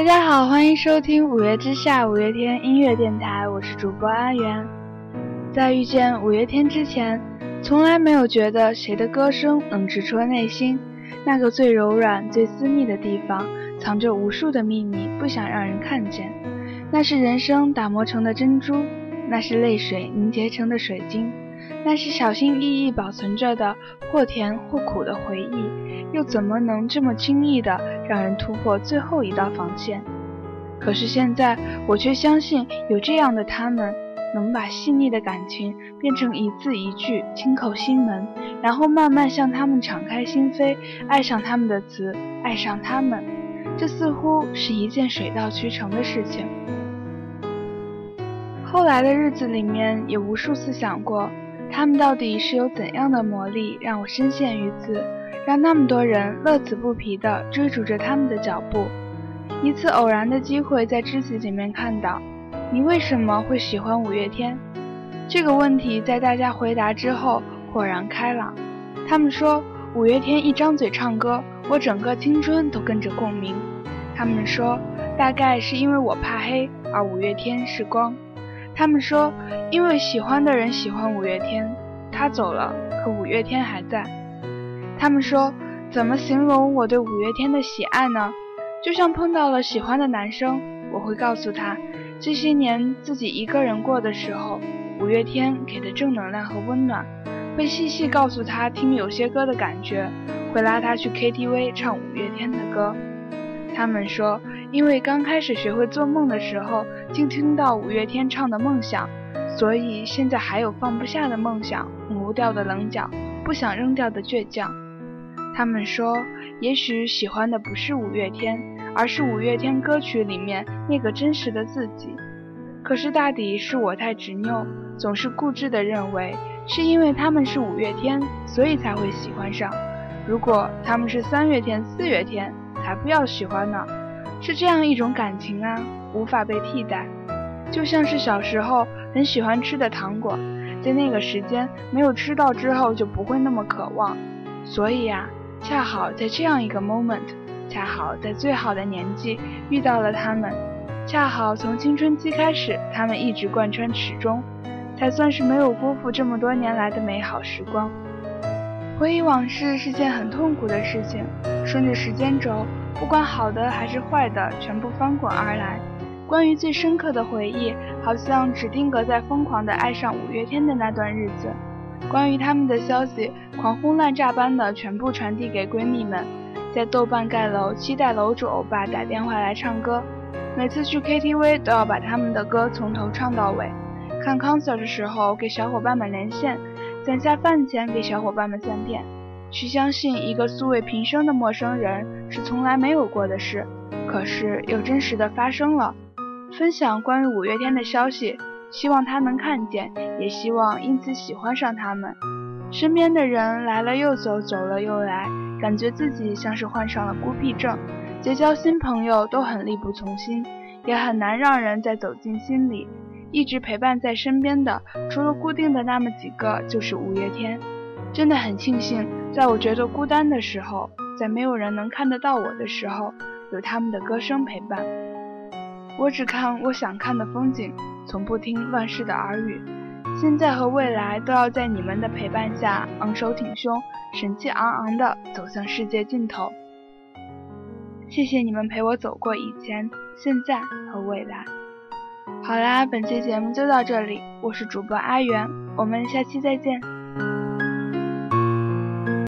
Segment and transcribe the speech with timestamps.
[0.00, 4.66] 大家好，欢迎收听五月之下五月天音乐电台，我是主播阿元。
[5.52, 7.20] 在遇见五月天之前，
[7.62, 10.78] 从来没有觉得谁的歌声能直戳内心，
[11.26, 13.46] 那个最柔软、最私密的地方，
[13.78, 16.32] 藏着无数的秘密，不想让人看见。
[16.90, 18.82] 那是人生打磨成的珍珠，
[19.28, 21.30] 那是泪水凝结成的水晶，
[21.84, 23.76] 那是小心翼翼保存着的
[24.10, 30.02] 或甜或苦的回忆，又怎么能这么轻易的让人突破最后一道防线？
[30.78, 33.94] 可是现在，我却相信有这样的他们。
[34.32, 38.24] 能把细腻的感情变成一字一句，轻叩心门，
[38.62, 40.76] 然后慢慢向他们敞开心扉，
[41.08, 43.24] 爱上他们的词，爱上他们，
[43.76, 46.46] 这似乎是一件水到渠成的事情。
[48.64, 51.28] 后来的日子里面，也无数次想过，
[51.72, 55.02] 他们到底是有怎样的魔力，让我深陷于此，
[55.46, 58.86] 让那么多人乐此不疲地追逐着他们的脚步。
[59.62, 62.20] 一次偶然的机会，在知己里面看到。
[62.72, 64.58] 你为什么会喜欢五月天？
[65.28, 68.54] 这个问题在大家回答之后豁然开朗。
[69.08, 69.62] 他们说，
[69.94, 73.54] 五月天一张嘴唱歌，我整个青春都跟着共鸣。
[74.14, 74.78] 他们说，
[75.16, 78.14] 大概是因为我怕黑，而五月天是光。
[78.80, 79.30] 他们说，
[79.70, 81.70] 因为喜欢的人喜欢五月天，
[82.10, 84.02] 他走了，可五月天还在。
[84.98, 85.52] 他们说，
[85.90, 88.32] 怎么形容我对五月天的喜爱呢？
[88.82, 90.58] 就像碰到了喜欢的男生，
[90.94, 91.76] 我会告诉他。
[92.20, 94.58] 这些年自己一个人过的时候，
[94.98, 97.04] 五月天给的正能量和温暖，
[97.58, 100.10] 会细细告诉他听有些歌的感觉，
[100.54, 102.96] 会拉他去 KTV 唱五月天的歌。
[103.74, 104.40] 他们说，
[104.72, 109.08] 因为刚开始学会做梦的时候，竟听到五月天唱的梦想，
[109.58, 113.10] 所以现在还有放不下的梦想，磨掉的棱角，
[113.44, 114.72] 不想扔掉的倔强。
[115.54, 116.16] 他们说，
[116.60, 118.60] 也许喜欢的不是五月天。
[118.92, 122.08] 而是五月天歌曲里面那个真实的自己，
[122.82, 124.66] 可是大抵是我太执拗，
[124.98, 126.34] 总是固执地认为
[126.66, 129.72] 是因为他们是五月天，所以才会喜欢上。
[130.26, 133.86] 如果他们是三月天、四月天，才不要喜欢呢。
[134.40, 135.78] 是这样一种感情啊，
[136.14, 137.06] 无法被替代。
[137.70, 140.38] 就像是小时候很喜欢吃的糖果，
[140.82, 144.16] 在那个时间没有吃到之后就不会那么渴望。
[144.64, 145.28] 所以呀，
[145.62, 147.34] 恰好在这样一个 moment。
[147.68, 150.52] 恰好在最好的年纪遇到了他们，
[151.06, 154.42] 恰好从青春期开始，他们一直贯穿始终，
[154.98, 157.88] 才算是没有辜负这么多年来的美好时光。
[158.98, 161.24] 回忆往事是件很痛苦的事情，
[161.64, 162.66] 顺着时间轴，
[162.98, 165.78] 不管好的还是坏的，全部翻滚而来。
[166.26, 171.48] 关于最深刻的回忆，好像只定格在疯狂的爱上五月天的那段日子。
[172.08, 176.24] 关于他们的消息，狂轰滥炸般的全部传递给闺蜜们。
[176.72, 180.02] 在豆瓣盖楼，期待楼主欧巴打电话来唱歌。
[180.56, 183.68] 每次去 KTV 都要把他们的歌从头唱到尾。
[184.22, 186.58] 看 concert 的时候给小伙伴们连线，
[187.02, 189.02] 攒下饭钱给小伙伴们散片。
[189.50, 193.66] 去相信一个素未平生的陌生人是从来没有过的事，
[194.06, 195.94] 可是又真实的发生了。
[196.58, 198.36] 分享关于五月天的消息，
[198.70, 202.14] 希望他能看见，也希望因此喜欢上他们。
[202.70, 205.26] 身边的人来了又走，走了又来。
[205.60, 207.76] 感觉自己像是患上了孤僻症，
[208.22, 210.44] 结交新朋友都很力不从心，
[210.86, 212.88] 也很难让人再走进心里。
[213.30, 217.60] 一直陪伴在身边的，除了固定的那么几个，就是五月天。
[218.12, 223.14] 真的很庆幸，在我觉得孤单的时候，在没有人能看得到我的时候，
[223.52, 224.84] 有他们的歌声陪伴。
[225.98, 227.72] 我只看我想看的风景，
[228.06, 229.60] 从不听乱世的耳语。
[230.20, 233.80] 现在和未来都要在你们的陪伴下昂首挺胸、
[234.14, 236.50] 神气昂昂地走向世界尽头。
[238.08, 240.60] 谢谢你们陪我走过以前、现在
[240.92, 241.44] 和未来。
[242.42, 246.99] 好啦，本期节目就到这里，我是主播阿元，我们下期再见。